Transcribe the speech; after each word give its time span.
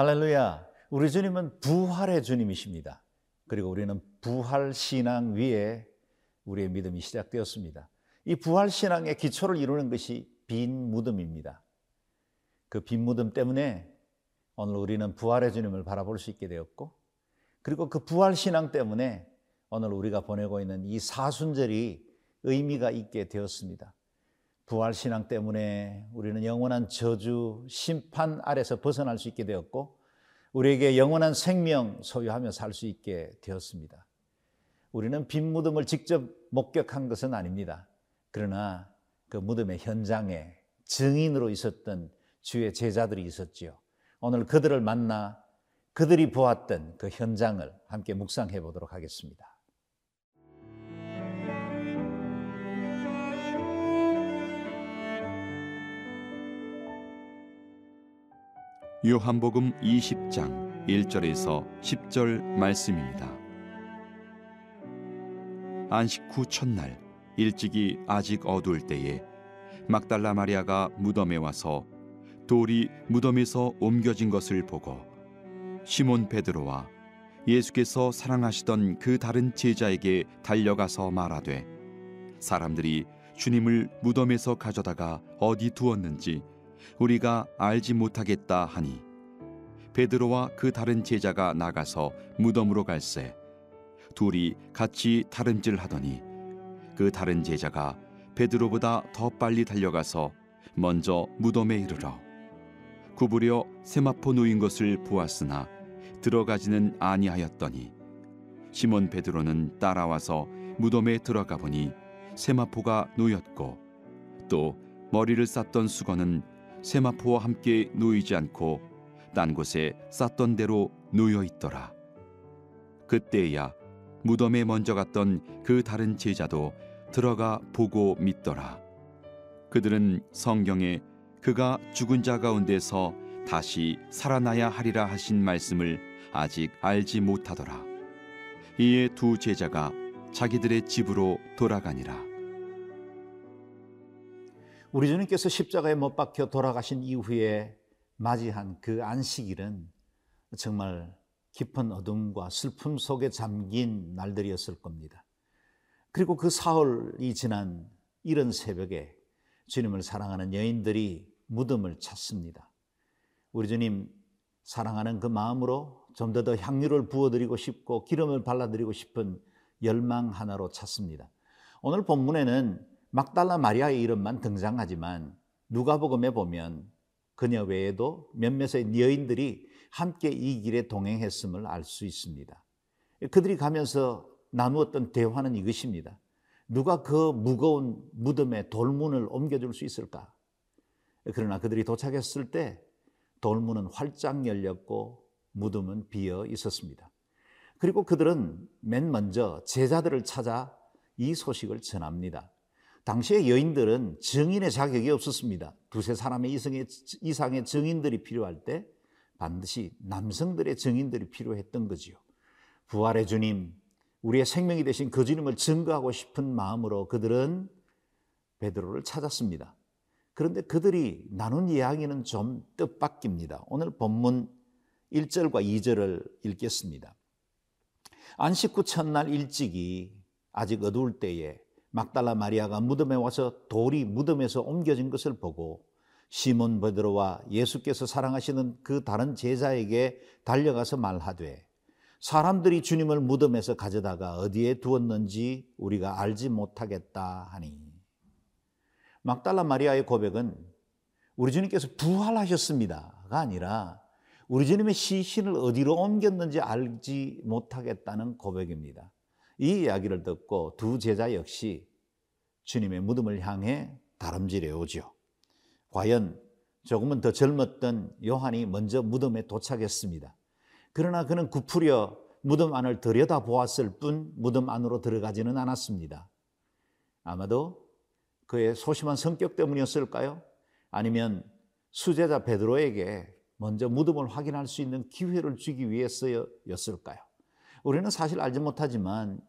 할렐루야. 0.00 0.66
우리 0.88 1.10
주님은 1.10 1.60
부활의 1.60 2.22
주님이십니다. 2.22 3.02
그리고 3.48 3.68
우리는 3.68 4.00
부활 4.22 4.72
신앙 4.72 5.34
위에 5.34 5.86
우리의 6.46 6.70
믿음이 6.70 7.02
시작되었습니다. 7.02 7.86
이 8.24 8.34
부활 8.34 8.70
신앙의 8.70 9.18
기초를 9.18 9.58
이루는 9.58 9.90
것이 9.90 10.26
빈 10.46 10.90
무덤입니다. 10.90 11.62
그 12.70 12.80
빈 12.80 13.04
무덤 13.04 13.34
때문에 13.34 13.92
오늘 14.56 14.76
우리는 14.76 15.14
부활의 15.14 15.52
주님을 15.52 15.84
바라볼 15.84 16.18
수 16.18 16.30
있게 16.30 16.48
되었고 16.48 16.94
그리고 17.60 17.90
그 17.90 18.02
부활 18.02 18.34
신앙 18.34 18.70
때문에 18.72 19.30
오늘 19.68 19.92
우리가 19.92 20.22
보내고 20.22 20.62
있는 20.62 20.86
이 20.86 20.98
사순절이 20.98 22.02
의미가 22.44 22.90
있게 22.90 23.28
되었습니다. 23.28 23.92
부활 24.70 24.94
신앙 24.94 25.26
때문에 25.26 26.06
우리는 26.12 26.44
영원한 26.44 26.88
저주, 26.88 27.66
심판 27.68 28.40
아래서 28.44 28.80
벗어날 28.80 29.18
수 29.18 29.26
있게 29.26 29.44
되었고 29.44 29.98
우리에게 30.52 30.96
영원한 30.96 31.34
생명 31.34 32.00
소유하며 32.04 32.52
살 32.52 32.72
수 32.72 32.86
있게 32.86 33.32
되었습니다. 33.42 34.06
우리는 34.92 35.26
빈 35.26 35.52
무덤을 35.52 35.86
직접 35.86 36.22
목격한 36.52 37.08
것은 37.08 37.34
아닙니다. 37.34 37.88
그러나 38.30 38.88
그 39.28 39.38
무덤의 39.38 39.78
현장에 39.78 40.54
증인으로 40.84 41.50
있었던 41.50 42.08
주의 42.40 42.72
제자들이 42.72 43.24
있었지요. 43.24 43.76
오늘 44.20 44.46
그들을 44.46 44.80
만나 44.80 45.42
그들이 45.94 46.30
보았던 46.30 46.96
그 46.96 47.08
현장을 47.08 47.74
함께 47.88 48.14
묵상해 48.14 48.60
보도록 48.60 48.92
하겠습니다. 48.92 49.44
요한복음 59.02 59.72
20장 59.80 60.86
1절에서 60.86 61.66
10절 61.80 62.42
말씀입니다. 62.58 63.34
안식 65.88 66.24
후 66.30 66.44
첫날 66.44 67.00
일찍이 67.38 67.96
아직 68.06 68.44
어두울 68.44 68.82
때에 68.82 69.22
막달라 69.88 70.34
마리아가 70.34 70.90
무덤에 70.98 71.36
와서 71.36 71.86
돌이 72.46 72.90
무덤에서 73.08 73.72
옮겨진 73.80 74.28
것을 74.28 74.66
보고 74.66 74.98
시몬 75.86 76.28
베드로와 76.28 76.86
예수께서 77.48 78.12
사랑하시던 78.12 78.98
그 78.98 79.18
다른 79.18 79.54
제자에게 79.54 80.24
달려가서 80.42 81.10
말하되 81.10 81.64
사람들이 82.38 83.06
주님을 83.34 83.88
무덤에서 84.02 84.56
가져다가 84.56 85.22
어디 85.38 85.70
두었는지 85.70 86.42
우리가 86.98 87.46
알지 87.58 87.94
못하겠다 87.94 88.66
하니 88.66 89.00
베드로와 89.92 90.50
그 90.56 90.70
다른 90.70 91.02
제자가 91.02 91.54
나가서 91.54 92.12
무덤으로 92.38 92.84
갈새 92.84 93.34
둘이 94.14 94.54
같이 94.72 95.24
다름질 95.30 95.76
하더니 95.76 96.20
그 96.96 97.10
다른 97.10 97.42
제자가 97.42 97.98
베드로보다 98.34 99.02
더 99.12 99.28
빨리 99.30 99.64
달려가서 99.64 100.32
먼저 100.74 101.26
무덤에 101.38 101.76
이르러 101.76 102.18
구부려 103.14 103.64
세마포 103.82 104.32
놓인 104.32 104.58
것을 104.58 105.02
보았으나 105.04 105.68
들어가지는 106.22 106.96
아니하였더니 106.98 107.92
시몬 108.70 109.10
베드로는 109.10 109.78
따라와서 109.78 110.46
무덤에 110.78 111.18
들어가 111.18 111.56
보니 111.56 111.92
세마포가 112.34 113.12
놓였고 113.16 113.78
또 114.48 114.76
머리를 115.12 115.44
쌌던 115.46 115.88
수건은 115.88 116.42
세마포와 116.82 117.40
함께 117.40 117.90
놓이지 117.94 118.34
않고 118.34 118.80
딴 119.34 119.54
곳에 119.54 119.92
쌌던 120.10 120.56
대로 120.56 120.90
놓여 121.12 121.44
있더라. 121.44 121.92
그때야 123.06 123.74
무덤에 124.22 124.64
먼저 124.64 124.94
갔던 124.94 125.62
그 125.64 125.82
다른 125.82 126.16
제자도 126.16 126.72
들어가 127.12 127.60
보고 127.72 128.16
믿더라. 128.18 128.78
그들은 129.70 130.22
성경에 130.32 131.00
그가 131.40 131.78
죽은 131.94 132.22
자 132.22 132.38
가운데서 132.38 133.14
다시 133.48 133.98
살아나야 134.10 134.68
하리라 134.68 135.06
하신 135.06 135.42
말씀을 135.42 136.00
아직 136.32 136.70
알지 136.80 137.20
못하더라. 137.20 137.82
이에 138.78 139.08
두 139.14 139.38
제자가 139.38 139.92
자기들의 140.32 140.86
집으로 140.86 141.38
돌아가니라. 141.56 142.29
우리 144.92 145.06
주님께서 145.06 145.48
십자가에 145.48 145.94
못 145.94 146.16
박혀 146.16 146.46
돌아가신 146.46 147.02
이후에 147.04 147.78
맞이한 148.16 148.80
그 148.80 149.04
안식일은 149.04 149.88
정말 150.56 151.14
깊은 151.52 151.92
어둠과 151.92 152.50
슬픔 152.50 152.98
속에 152.98 153.30
잠긴 153.30 154.14
날들이었을 154.16 154.80
겁니다. 154.80 155.24
그리고 156.10 156.36
그 156.36 156.50
사흘이 156.50 157.34
지난 157.34 157.88
이른 158.24 158.50
새벽에 158.50 159.14
주님을 159.68 160.02
사랑하는 160.02 160.54
여인들이 160.54 161.32
무덤을 161.46 162.00
찾습니다. 162.00 162.68
우리 163.52 163.68
주님 163.68 164.08
사랑하는 164.64 165.20
그 165.20 165.28
마음으로 165.28 166.04
좀 166.16 166.32
더 166.32 166.42
더 166.42 166.56
향유를 166.56 167.08
부어드리고 167.08 167.56
싶고 167.56 168.04
기름을 168.04 168.42
발라드리고 168.42 168.92
싶은 168.92 169.40
열망 169.84 170.30
하나로 170.30 170.70
찾습니다. 170.70 171.30
오늘 171.80 172.04
본문에는 172.04 172.84
막달라 173.10 173.58
마리아의 173.58 174.00
이름만 174.00 174.40
등장하지만 174.40 175.36
누가복음에 175.68 176.30
보면 176.30 176.90
그녀 177.34 177.64
외에도 177.64 178.30
몇몇의 178.34 178.98
여인들이 179.00 179.66
함께 179.90 180.28
이 180.28 180.60
길에 180.62 180.86
동행했음을 180.88 181.66
알 181.66 181.84
수 181.84 182.04
있습니다. 182.06 182.64
그들이 183.30 183.56
가면서 183.56 184.28
나누었던 184.50 185.12
대화는 185.12 185.54
이것입니다. 185.56 186.18
누가 186.68 187.02
그 187.02 187.32
무거운 187.32 188.00
무덤에 188.12 188.68
돌문을 188.68 189.26
옮겨줄 189.30 189.74
수 189.74 189.84
있을까? 189.84 190.32
그러나 191.34 191.58
그들이 191.58 191.84
도착했을 191.84 192.50
때 192.50 192.80
돌문은 193.40 193.86
활짝 193.92 194.46
열렸고 194.46 195.24
무덤은 195.52 196.08
비어 196.08 196.46
있었습니다. 196.46 197.10
그리고 197.78 198.04
그들은 198.04 198.68
맨 198.80 199.10
먼저 199.10 199.64
제자들을 199.66 200.24
찾아 200.24 200.76
이 201.16 201.34
소식을 201.34 201.80
전합니다. 201.80 202.50
당시의 203.04 203.50
여인들은 203.50 204.18
증인의 204.20 204.70
자격이 204.70 205.10
없었습니다. 205.10 205.74
두세 205.90 206.14
사람의 206.14 206.52
이상의, 206.52 206.86
이상의 207.22 207.64
증인들이 207.64 208.22
필요할 208.22 208.64
때 208.64 208.86
반드시 209.38 209.92
남성들의 209.98 210.76
증인들이 210.76 211.30
필요했던 211.30 211.88
거지요. 211.88 212.16
부활의 212.88 213.26
주님, 213.26 213.74
우리의 214.22 214.44
생명이 214.44 214.84
되신 214.84 215.10
그 215.10 215.24
주님을 215.24 215.56
증거하고 215.56 216.12
싶은 216.12 216.44
마음으로 216.54 217.08
그들은 217.08 217.68
베드로를 218.58 219.02
찾았습니다. 219.02 219.74
그런데 220.34 220.60
그들이 220.60 221.24
나눈 221.30 221.68
이야기는 221.68 222.24
좀 222.24 222.64
뜻밖입니다. 222.76 223.64
오늘 223.66 223.90
본문 223.90 224.48
1절과 225.12 225.64
2절을 225.64 226.24
읽겠습니다. 226.44 227.14
안식 228.36 228.76
후 228.76 228.84
첫날 228.84 229.28
일찍이 229.28 230.14
아직 230.52 230.82
어두울 230.82 231.18
때에 231.18 231.58
막달라 231.90 232.34
마리아가 232.34 232.80
무덤에 232.80 233.16
와서 233.16 233.54
돌이 233.68 234.04
무덤에서 234.04 234.60
옮겨진 234.60 235.10
것을 235.10 235.38
보고 235.38 235.84
시몬 236.28 236.80
베드로와 236.80 237.42
예수께서 237.50 238.06
사랑하시는 238.06 238.78
그 238.82 239.02
다른 239.02 239.34
제자에게 239.34 240.20
달려가서 240.44 240.96
말하되 240.96 241.66
사람들이 242.20 242.82
주님을 242.82 243.20
무덤에서 243.20 243.74
가져다가 243.74 244.36
어디에 244.36 244.74
두었는지 244.80 245.68
우리가 245.78 246.20
알지 246.20 246.50
못하겠다 246.50 247.48
하니 247.50 247.76
막달라 249.22 249.64
마리아의 249.64 250.06
고백은 250.06 250.56
우리 251.36 251.52
주님께서 251.52 251.88
부활하셨습니다가 251.96 253.38
아니라 253.38 254.00
우리 254.46 254.66
주님의 254.66 254.94
시신을 254.94 255.54
어디로 255.54 255.94
옮겼는지 255.94 256.60
알지 256.60 257.42
못하겠다는 257.44 258.36
고백입니다. 258.36 259.10
이 259.58 259.82
이야기를 259.82 260.22
듣고 260.22 260.74
두 260.76 260.98
제자 260.98 261.32
역시 261.34 261.86
주님의 262.70 263.00
무덤을 263.00 263.40
향해 263.44 263.90
다름질해 264.18 264.70
오죠. 264.70 265.12
과연 265.90 266.40
조금은 266.84 267.20
더 267.20 267.32
젊었던 267.32 268.14
요한이 268.24 268.66
먼저 268.66 269.02
무덤에 269.02 269.48
도착했습니다. 269.48 270.36
그러나 270.92 271.26
그는 271.26 271.50
구푸려 271.50 272.16
무덤 272.42 272.74
안을 272.74 273.00
들여다 273.00 273.42
보았을 273.42 273.98
뿐 273.98 274.32
무덤 274.36 274.70
안으로 274.70 275.00
들어가지는 275.00 275.58
않았습니다. 275.58 276.30
아마도 277.24 277.88
그의 278.46 278.76
소심한 278.76 279.16
성격 279.16 279.56
때문이었을까요? 279.56 280.40
아니면 280.92 281.42
수제자 281.90 282.44
베드로에게 282.44 283.34
먼저 283.56 283.88
무덤을 283.88 284.28
확인할 284.28 284.68
수 284.68 284.80
있는 284.80 285.08
기회를 285.08 285.56
주기 285.56 285.90
위해서였을까요? 285.90 287.18
우리는 287.82 288.08
사실 288.10 288.40
알지 288.40 288.60
못하지만 288.60 289.40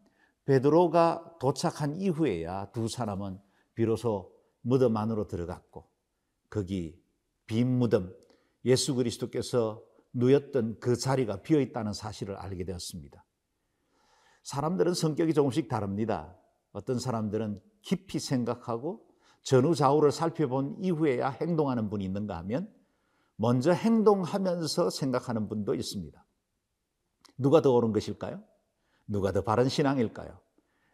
베드로가 0.45 1.37
도착한 1.39 1.95
이후에야 1.95 2.71
두 2.71 2.87
사람은 2.87 3.39
비로소 3.73 4.33
무덤 4.61 4.97
안으로 4.97 5.27
들어갔고 5.27 5.87
거기 6.49 6.99
빈 7.45 7.67
무덤 7.77 8.13
예수 8.65 8.95
그리스도께서 8.95 9.83
누였던 10.13 10.79
그 10.79 10.95
자리가 10.95 11.41
비어 11.41 11.59
있다는 11.59 11.93
사실을 11.93 12.35
알게 12.35 12.65
되었습니다. 12.65 13.23
사람들은 14.43 14.93
성격이 14.93 15.33
조금씩 15.33 15.67
다릅니다. 15.67 16.37
어떤 16.71 16.99
사람들은 16.99 17.61
깊이 17.81 18.19
생각하고 18.19 19.05
전후 19.43 19.73
좌우를 19.73 20.11
살펴본 20.11 20.77
이후에야 20.79 21.29
행동하는 21.29 21.89
분이 21.89 22.03
있는가 22.05 22.37
하면 22.39 22.71
먼저 23.35 23.71
행동하면서 23.71 24.89
생각하는 24.91 25.47
분도 25.47 25.73
있습니다. 25.73 26.23
누가 27.37 27.61
더 27.61 27.71
옳은 27.73 27.91
것일까요? 27.91 28.43
누가 29.11 29.33
더 29.33 29.41
바른 29.41 29.67
신앙일까요? 29.67 30.39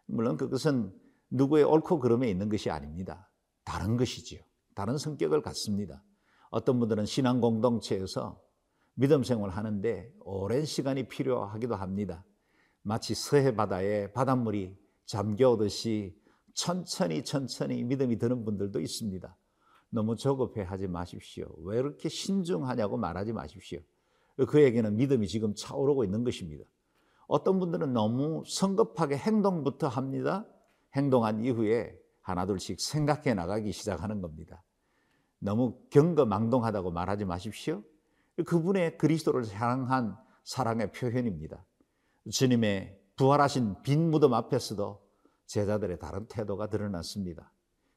물론 0.06 0.36
그것은 0.36 0.92
누구의 1.30 1.62
옳고 1.62 2.00
그름에 2.00 2.28
있는 2.28 2.48
것이 2.48 2.68
아닙니다. 2.68 3.30
다른 3.64 3.96
것이지요. 3.96 4.40
다른 4.74 4.98
성격을 4.98 5.40
갖습니다. 5.40 6.02
어떤 6.50 6.80
분들은 6.80 7.06
신앙 7.06 7.40
공동체에서 7.40 8.42
믿음 8.94 9.22
생활을 9.22 9.56
하는데 9.56 10.12
오랜 10.20 10.64
시간이 10.64 11.06
필요하기도 11.06 11.76
합니다. 11.76 12.24
마치 12.82 13.14
서해 13.14 13.54
바다에 13.54 14.10
바닷물이 14.10 14.76
잠겨오듯이 15.06 16.18
천천히 16.54 17.22
천천히 17.22 17.84
믿음이 17.84 18.18
드는 18.18 18.44
분들도 18.44 18.80
있습니다. 18.80 19.36
너무 19.90 20.16
조급해 20.16 20.62
하지 20.62 20.88
마십시오. 20.88 21.46
왜 21.58 21.78
이렇게 21.78 22.08
신중하냐고 22.08 22.96
말하지 22.96 23.32
마십시오. 23.32 23.78
그에게는 24.48 24.96
믿음이 24.96 25.28
지금 25.28 25.54
차오르고 25.54 26.02
있는 26.02 26.24
것입니다. 26.24 26.64
어떤 27.28 27.60
분들은 27.60 27.92
너무 27.92 28.42
성급하게 28.46 29.16
행동부터 29.18 29.86
합니다. 29.86 30.46
행동한 30.96 31.44
이후에 31.44 31.96
하나둘씩 32.22 32.80
생각해 32.80 33.34
나가기 33.34 33.70
시작하는 33.70 34.20
겁니다. 34.20 34.64
너무 35.38 35.78
경거망동하다고 35.90 36.90
말하지 36.90 37.26
마십시오. 37.26 37.84
그분의 38.44 38.98
그리스도를 38.98 39.46
향한 39.52 40.16
사랑의 40.42 40.90
표현입니다. 40.92 41.64
주님의 42.30 42.98
부활하신 43.16 43.82
빈 43.82 44.10
무덤 44.10 44.32
앞에서도 44.32 45.06
제자들의 45.46 45.98
다른 45.98 46.26
태도가 46.28 46.68
드러났습니다. 46.68 47.52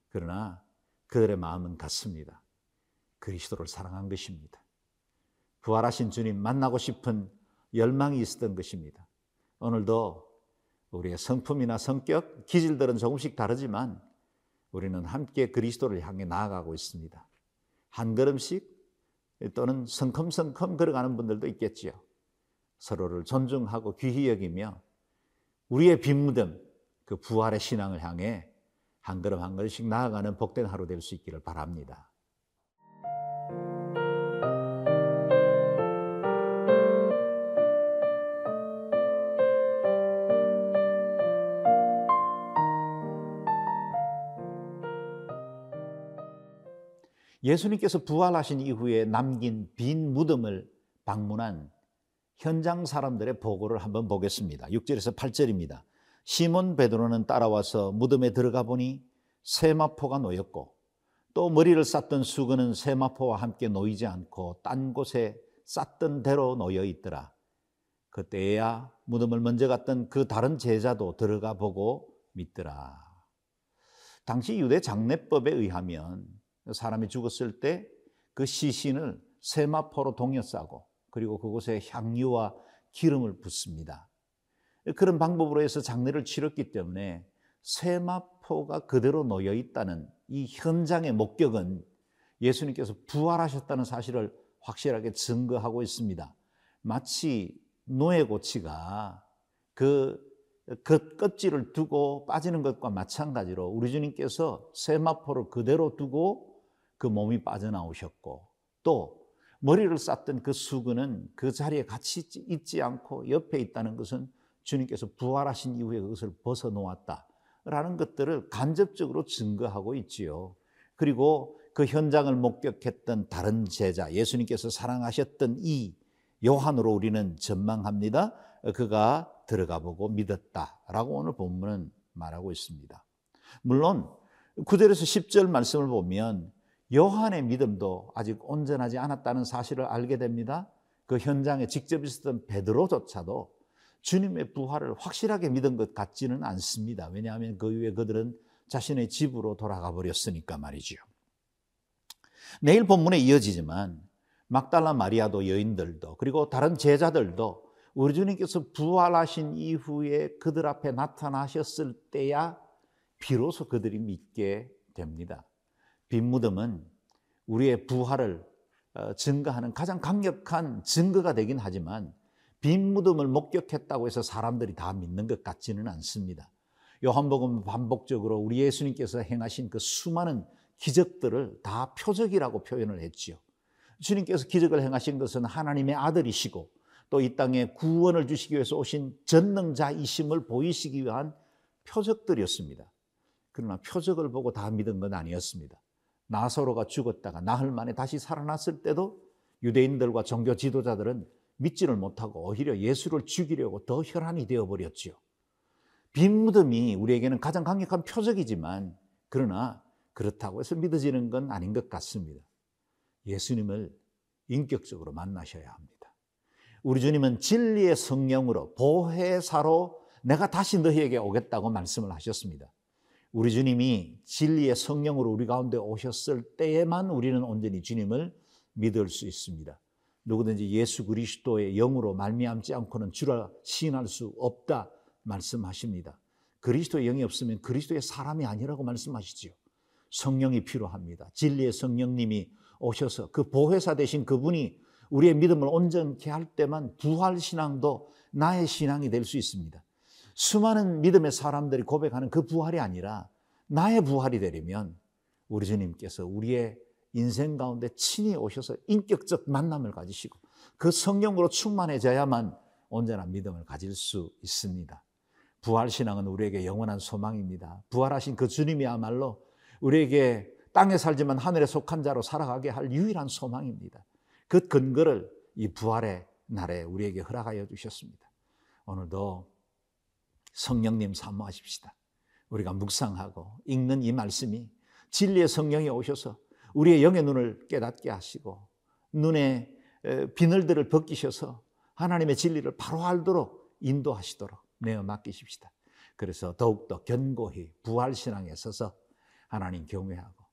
그러나 0.10 0.62
그들의 1.08 1.38
마음은 1.38 1.78
같습니다. 1.78 2.42
그리스도를 3.20 3.68
사랑한 3.68 4.10
것입니다. 4.10 4.62
부활하신 5.62 6.12
주님 6.12 6.38
만나고 6.38 6.78
싶은 6.78 7.32
열망이 7.74 8.20
있었던 8.20 8.56
것입니다. 8.56 9.08
오늘도 9.62 10.28
우리의 10.90 11.18
성품이나 11.18 11.78
성격, 11.78 12.46
기질들은 12.48 12.98
조금씩 12.98 13.36
다르지만 13.36 14.02
우리는 14.72 15.06
함께 15.06 15.52
그리스도를 15.52 16.02
향해 16.02 16.26
나아가고 16.26 16.74
있습니다. 16.74 17.28
한 17.90 18.16
걸음씩 18.16 18.70
또는 19.54 19.86
성큼성큼 19.86 20.78
걸어가는 20.78 21.16
분들도 21.16 21.48
있겠지요. 21.48 21.94
서로를 22.80 23.24
존중하고 23.24 23.96
귀히 23.98 24.30
여기며 24.30 24.82
우리의 25.70 26.02
빈 26.02 26.26
무덤, 26.26 26.60
그 27.06 27.16
부활의 27.18 27.60
신앙을 27.60 28.04
향해 28.04 28.50
한 29.00 29.22
걸음 29.22 29.42
한 29.42 29.56
걸음씩 29.56 29.88
나아가는 29.88 30.38
복된 30.38 30.66
하루 30.66 30.88
될 30.88 31.02
수 31.02 31.16
있기를 31.16 31.42
바랍니다. 31.42 32.11
예수님께서 47.44 48.00
부활하신 48.04 48.62
이후에 48.62 49.06
남긴 49.06 49.70
빈 49.76 50.14
무덤을 50.14 50.70
방문한 51.06 51.72
현장 52.38 52.86
사람들의 52.86 53.40
보고를 53.40 53.80
한번 53.80 54.08
보겠습니다. 54.08 54.68
6절에서 54.68 55.16
8절입니다. 55.16 55.84
시몬 56.24 56.76
베드로는 56.76 57.26
따라와서 57.26 57.92
무덤에 57.92 58.32
들어가 58.32 58.64
보니 58.64 59.04
세마포가 59.44 60.20
놓였고 60.20 60.76
또 61.34 61.50
머리를 61.50 61.84
쌌던 61.84 62.24
수건은 62.24 62.74
세마포와 62.74 63.38
함께 63.38 63.68
놓이지 63.68 64.06
않고 64.06 64.62
딴 64.64 64.94
곳에 64.94 65.36
쌌던 65.66 66.24
대로 66.24 66.56
놓여 66.56 66.84
있더라. 66.84 67.32
그때야 68.10 68.92
무덤을 69.06 69.40
먼저 69.40 69.68
갔던 69.68 70.10
그 70.10 70.28
다른 70.28 70.58
제자도 70.58 71.16
들어가 71.16 71.54
보고 71.54 72.10
믿더라. 72.34 73.00
당시 74.26 74.60
유대 74.60 74.80
장례법에 74.80 75.52
의하면 75.52 76.41
사람이 76.74 77.08
죽었을 77.10 77.60
때 77.60 77.88
그 78.34 78.46
시신을 78.46 79.22
세마포로 79.42 80.16
동여 80.16 80.42
싸고 80.42 80.86
그리고 81.10 81.38
그곳에 81.38 81.82
향유와 81.90 82.56
기름을 82.92 83.40
붓습니다. 83.42 84.10
그런 84.96 85.20
방법으로 85.20 85.62
해서 85.62 85.82
장례를 85.82 86.26
치렀기 86.26 86.72
때문에 86.72 87.26
세마포가 87.62 88.88
그대로 88.88 89.24
놓여 89.24 89.54
있다는 89.54 90.08
이 90.28 90.48
현장의 90.48 91.12
목격은 91.14 91.84
예수님께서 92.42 92.96
부활하셨다는 93.08 93.86
사실을 93.86 94.34
확실하게 94.62 95.14
증거하고 95.14 95.84
있습니다. 95.84 96.36
마치 96.82 97.56
노예 97.84 98.24
고치가 98.24 99.24
그, 99.74 100.20
그 100.84 101.16
껍질을 101.18 101.74
두고 101.74 102.26
빠지는 102.26 102.64
것과 102.64 102.90
마찬가지로 102.90 103.68
우리 103.68 103.92
주님께서 103.92 104.68
세마포를 104.74 105.50
그대로 105.50 105.96
두고 105.96 106.51
그 107.02 107.08
몸이 107.08 107.44
빠져나오셨고 107.44 108.46
또 108.84 109.26
머리를 109.60 109.98
쌌던 109.98 110.44
그 110.44 110.54
수건은 110.54 111.28
그 111.36 111.52
자리에 111.52 111.84
같이 111.84 112.30
있지 112.48 112.80
않고 112.84 113.28
옆에 113.28 113.58
있다는 113.58 113.96
것은 113.98 114.32
주님께서 114.62 115.10
부활하신 115.18 115.80
이후에 115.80 116.00
그것을 116.00 116.32
벗어놓았다 116.44 117.28
라는 117.66 117.98
것들을 117.98 118.50
간접적으로 118.50 119.26
증거하고 119.26 119.96
있지요. 119.96 120.56
그리고 120.96 121.60
그 121.74 121.86
현장을 121.86 122.36
목격했던 122.36 123.30
다른 123.30 123.66
제자, 123.66 124.14
예수님께서 124.14 124.70
사랑하셨던 124.70 125.56
이 125.58 125.96
요한으로 126.46 126.92
우리는 126.92 127.36
전망합니다. 127.38 128.36
그가 128.76 129.34
들어가 129.48 129.80
보고 129.80 130.08
믿었다 130.08 130.78
라고 130.88 131.16
오늘 131.16 131.36
본문은 131.36 131.92
말하고 132.14 132.52
있습니다. 132.52 133.04
물론 133.64 134.08
9절에서 134.58 135.02
10절 135.28 135.50
말씀을 135.50 135.88
보면 135.88 136.52
요한의 136.94 137.44
믿음도 137.44 138.12
아직 138.16 138.38
온전하지 138.42 138.98
않았다는 138.98 139.46
사실을 139.46 139.86
알게 139.86 140.18
됩니다. 140.18 140.70
그 141.06 141.18
현장에 141.18 141.68
직접 141.68 142.04
있었던 142.04 142.46
베드로조차도 142.48 143.52
주님의 144.02 144.54
부활을 144.54 144.96
확실하게 144.98 145.50
믿은 145.50 145.78
것 145.78 145.94
같지는 145.94 146.44
않습니다. 146.44 147.10
왜냐하면 147.10 147.58
그 147.58 147.72
이후에 147.72 147.94
그들은 147.94 148.36
자신의 148.68 149.10
집으로 149.10 149.56
돌아가 149.56 149.92
버렸으니까 149.92 150.58
말이지요. 150.58 151.00
내일 152.62 152.86
본문에 152.86 153.18
이어지지만 153.20 154.02
막달라 154.48 154.94
마리아도 154.94 155.48
여인들도 155.48 156.18
그리고 156.18 156.50
다른 156.50 156.78
제자들도 156.78 157.64
우리 157.94 158.14
주님께서 158.14 158.66
부활하신 158.74 159.58
이후에 159.58 160.38
그들 160.40 160.66
앞에 160.66 160.92
나타나셨을 160.92 161.94
때야 162.12 162.60
비로소 163.20 163.68
그들이 163.68 164.00
믿게 164.00 164.70
됩니다. 164.94 165.46
빈 166.12 166.30
무덤은 166.30 166.86
우리의 167.48 167.88
부활을 167.88 168.46
어, 168.94 169.14
증거하는 169.14 169.74
가장 169.74 170.02
강력한 170.02 170.84
증거가 170.84 171.34
되긴 171.34 171.58
하지만 171.58 172.14
빈 172.60 172.94
무덤을 172.94 173.30
목격했다고 173.30 174.08
해서 174.08 174.22
사람들이 174.22 174.76
다 174.76 174.92
믿는 174.92 175.28
것 175.28 175.42
같지는 175.42 175.88
않습니다. 175.88 176.52
요한복음 177.02 177.64
반복적으로 177.64 178.36
우리 178.36 178.60
예수님께서 178.60 179.20
행하신 179.20 179.70
그 179.70 179.80
수많은 179.80 180.46
기적들을 180.80 181.62
다 181.64 181.94
표적이라고 181.94 182.66
표현을 182.66 183.00
했지요. 183.00 183.38
주님께서 184.02 184.48
기적을 184.48 184.82
행하신 184.82 185.18
것은 185.18 185.46
하나님의 185.46 185.96
아들이시고 185.96 186.70
또 187.10 187.22
이 187.22 187.38
땅에 187.38 187.68
구원을 187.74 188.28
주시기 188.28 188.56
위해서 188.56 188.76
오신 188.76 189.18
전능자이심을 189.26 190.46
보이시기 190.46 191.04
위한 191.04 191.34
표적들이었습니다. 191.86 192.92
그러나 193.54 193.78
표적을 193.78 194.30
보고 194.30 194.52
다 194.52 194.70
믿은 194.72 195.00
건 195.00 195.14
아니었습니다. 195.14 195.80
나사로가 196.32 196.86
죽었다가 196.88 197.42
나흘 197.42 197.72
만에 197.72 197.94
다시 197.94 198.18
살아났을 198.18 198.82
때도 198.82 199.22
유대인들과 199.64 200.24
종교 200.24 200.56
지도자들은 200.56 201.28
믿지를 201.58 201.98
못하고 201.98 202.48
오히려 202.48 202.78
예수를 202.78 203.26
죽이려고 203.26 203.86
더 203.86 204.02
혈안이 204.02 204.48
되어버렸지요. 204.48 205.14
빈 206.14 206.46
무덤이 206.46 206.96
우리에게는 206.96 207.40
가장 207.40 207.64
강력한 207.64 208.04
표적이지만 208.04 208.98
그러나 209.30 209.84
그렇다고 210.14 210.62
해서 210.62 210.76
믿어지는 210.76 211.30
건 211.30 211.52
아닌 211.52 211.74
것 211.74 211.90
같습니다. 211.90 212.42
예수님을 213.26 213.94
인격적으로 214.48 215.12
만나셔야 215.12 215.70
합니다. 215.70 216.16
우리 216.82 217.02
주님은 217.02 217.40
진리의 217.40 217.96
성령으로 217.96 218.74
보혜사로 218.76 220.00
내가 220.24 220.50
다시 220.50 220.80
너희에게 220.80 221.18
오겠다고 221.18 221.70
말씀을 221.70 222.12
하셨습니다. 222.14 222.72
우리 223.32 223.52
주님이 223.52 224.18
진리의 224.26 224.76
성령으로 224.76 225.32
우리 225.32 225.46
가운데 225.46 225.78
오셨을 225.78 226.44
때에만 226.58 227.10
우리는 227.10 227.42
온전히 227.44 227.82
주님을 227.82 228.34
믿을 228.74 229.08
수 229.10 229.28
있습니다. 229.28 229.80
누구든지 230.26 230.70
예수 230.72 231.06
그리스도의 231.06 231.76
영으로 231.76 232.14
말미암지 232.14 232.74
않고는 232.74 233.12
주라 233.12 233.50
시인할 233.64 234.08
수 234.08 234.34
없다 234.38 234.92
말씀하십니다. 235.24 236.20
그리스도의 236.60 237.06
영이 237.06 237.24
없으면 237.24 237.62
그리스도의 237.62 238.02
사람이 238.02 238.46
아니라고 238.46 238.84
말씀하시지요. 238.84 239.54
성령이 240.12 240.66
필요합니다. 240.66 241.32
진리의 241.34 241.72
성령님이 241.72 242.50
오셔서 242.80 243.32
그 243.32 243.50
보혜사 243.50 243.96
되신 243.96 244.26
그분이 244.26 244.78
우리의 245.10 245.36
믿음을 245.36 245.68
온전케 245.72 246.30
할 246.30 246.46
때만 246.54 246.96
부활 246.98 247.40
신앙도 247.40 248.12
나의 248.32 248.68
신앙이 248.68 249.10
될 249.10 249.24
수 249.24 249.38
있습니다. 249.38 249.84
수많은 250.34 251.02
믿음의 251.02 251.32
사람들이 251.32 251.84
고백하는 251.84 252.30
그 252.30 252.46
부활이 252.46 252.80
아니라 252.80 253.30
나의 253.68 254.02
부활이 254.02 254.40
되려면 254.40 254.98
우리 255.48 255.66
주님께서 255.66 256.26
우리의 256.26 256.78
인생 257.14 257.58
가운데 257.58 257.90
친히 257.96 258.36
오셔서 258.36 258.76
인격적 258.88 259.50
만남을 259.50 259.92
가지시고 259.92 260.40
그 260.78 260.92
성령으로 260.92 261.50
충만해져야만 261.50 262.58
온전한 262.90 263.32
믿음을 263.32 263.66
가질 263.66 263.96
수 263.96 264.32
있습니다. 264.42 265.04
부활신앙은 265.62 266.28
우리에게 266.28 266.66
영원한 266.66 267.00
소망입니다. 267.00 267.84
부활하신 267.90 268.36
그 268.36 268.48
주님이야말로 268.48 269.42
우리에게 269.80 270.50
땅에 270.74 270.98
살지만 270.98 271.38
하늘에 271.38 271.66
속한 271.66 272.02
자로 272.04 272.22
살아가게 272.22 272.70
할 272.70 272.92
유일한 272.92 273.28
소망입니다. 273.28 274.04
그 274.48 274.68
근거를 274.68 275.30
이 275.56 275.68
부활의 275.68 276.26
날에 276.48 276.84
우리에게 276.84 277.22
허락하여 277.22 277.68
주셨습니다. 277.68 278.32
오늘도 278.86 279.51
성령님 280.54 281.14
사모하십시다. 281.14 281.94
우리가 282.50 282.74
묵상하고 282.74 283.60
읽는 283.66 284.04
이 284.04 284.12
말씀이 284.12 284.70
진리의 285.10 285.48
성령이 285.48 285.90
오셔서 285.90 286.38
우리의 286.74 287.04
영의 287.04 287.24
눈을 287.24 287.68
깨닫게 287.68 288.10
하시고 288.10 288.68
눈에 289.14 289.72
비늘들을 290.36 290.90
벗기셔서 290.90 291.64
하나님의 291.96 292.36
진리를 292.36 292.76
바로 292.78 293.06
알도록 293.06 293.76
인도하시도록 293.80 294.60
내어 294.80 295.04
맡기십시다. 295.04 295.72
그래서 296.16 296.56
더욱더 296.56 297.04
견고히 297.04 297.74
부활신앙에 297.84 298.56
서서 298.56 298.96
하나님 299.48 299.86
경외하고 299.86 300.46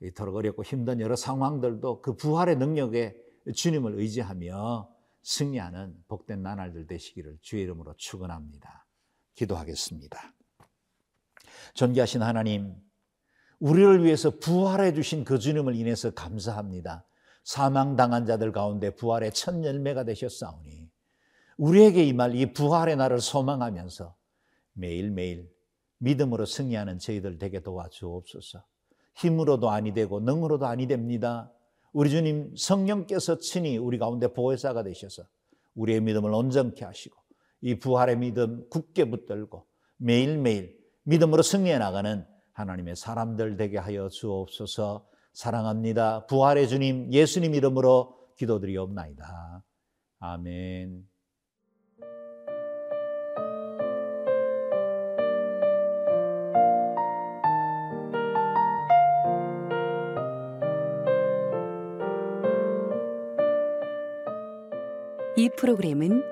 이토록 0.00 0.36
어렵고 0.36 0.64
힘든 0.64 1.00
여러 1.00 1.16
상황들도 1.16 2.02
그 2.02 2.16
부활의 2.16 2.56
능력에 2.56 3.16
주님을 3.54 3.98
의지하며 3.98 4.90
승리하는 5.22 6.04
복된 6.08 6.42
나날들 6.42 6.86
되시기를 6.86 7.38
주의 7.40 7.62
이름으로 7.62 7.94
축원합니다. 7.96 8.81
기도하겠습니다. 9.34 10.34
존귀하신 11.74 12.22
하나님, 12.22 12.74
우리를 13.58 14.04
위해서 14.04 14.30
부활해 14.38 14.92
주신 14.92 15.24
그 15.24 15.38
주님을 15.38 15.74
인해서 15.76 16.10
감사합니다. 16.10 17.06
사망당한 17.44 18.26
자들 18.26 18.52
가운데 18.52 18.94
부활의 18.94 19.32
첫 19.32 19.64
열매가 19.64 20.04
되셨사오니 20.04 20.90
우리에게 21.56 22.04
이 22.04 22.12
말, 22.12 22.34
이 22.34 22.52
부활의 22.52 22.96
날을 22.96 23.20
소망하면서 23.20 24.14
매일매일 24.74 25.50
믿음으로 25.98 26.46
승리하는 26.46 26.98
저희들 26.98 27.38
되게 27.38 27.60
도와주옵소서. 27.60 28.64
힘으로도 29.14 29.70
아니 29.70 29.92
되고 29.92 30.20
능으로도 30.20 30.66
아니 30.66 30.86
됩니다. 30.86 31.52
우리 31.92 32.10
주님 32.10 32.56
성령께서 32.56 33.38
친히 33.38 33.76
우리 33.76 33.98
가운데 33.98 34.32
보혜사가 34.32 34.82
되셔서 34.82 35.24
우리의 35.74 36.00
믿음을 36.00 36.32
온전케 36.32 36.84
하시고 36.84 37.21
이 37.62 37.78
부활의 37.78 38.18
믿음 38.18 38.68
굳게 38.68 39.08
붙들고 39.08 39.66
매일매일 39.96 40.76
믿음으로 41.04 41.42
승리해 41.42 41.78
나가는 41.78 42.26
하나님의 42.52 42.96
사람들 42.96 43.56
되게 43.56 43.78
하여 43.78 44.08
주옵소서 44.08 45.06
사랑합니다. 45.32 46.26
부활의 46.26 46.68
주님 46.68 47.12
예수님 47.12 47.54
이름으로 47.54 48.18
기도드리옵나이다. 48.36 49.64
아멘. 50.18 51.08
이 65.36 65.48
프로그램은 65.56 66.31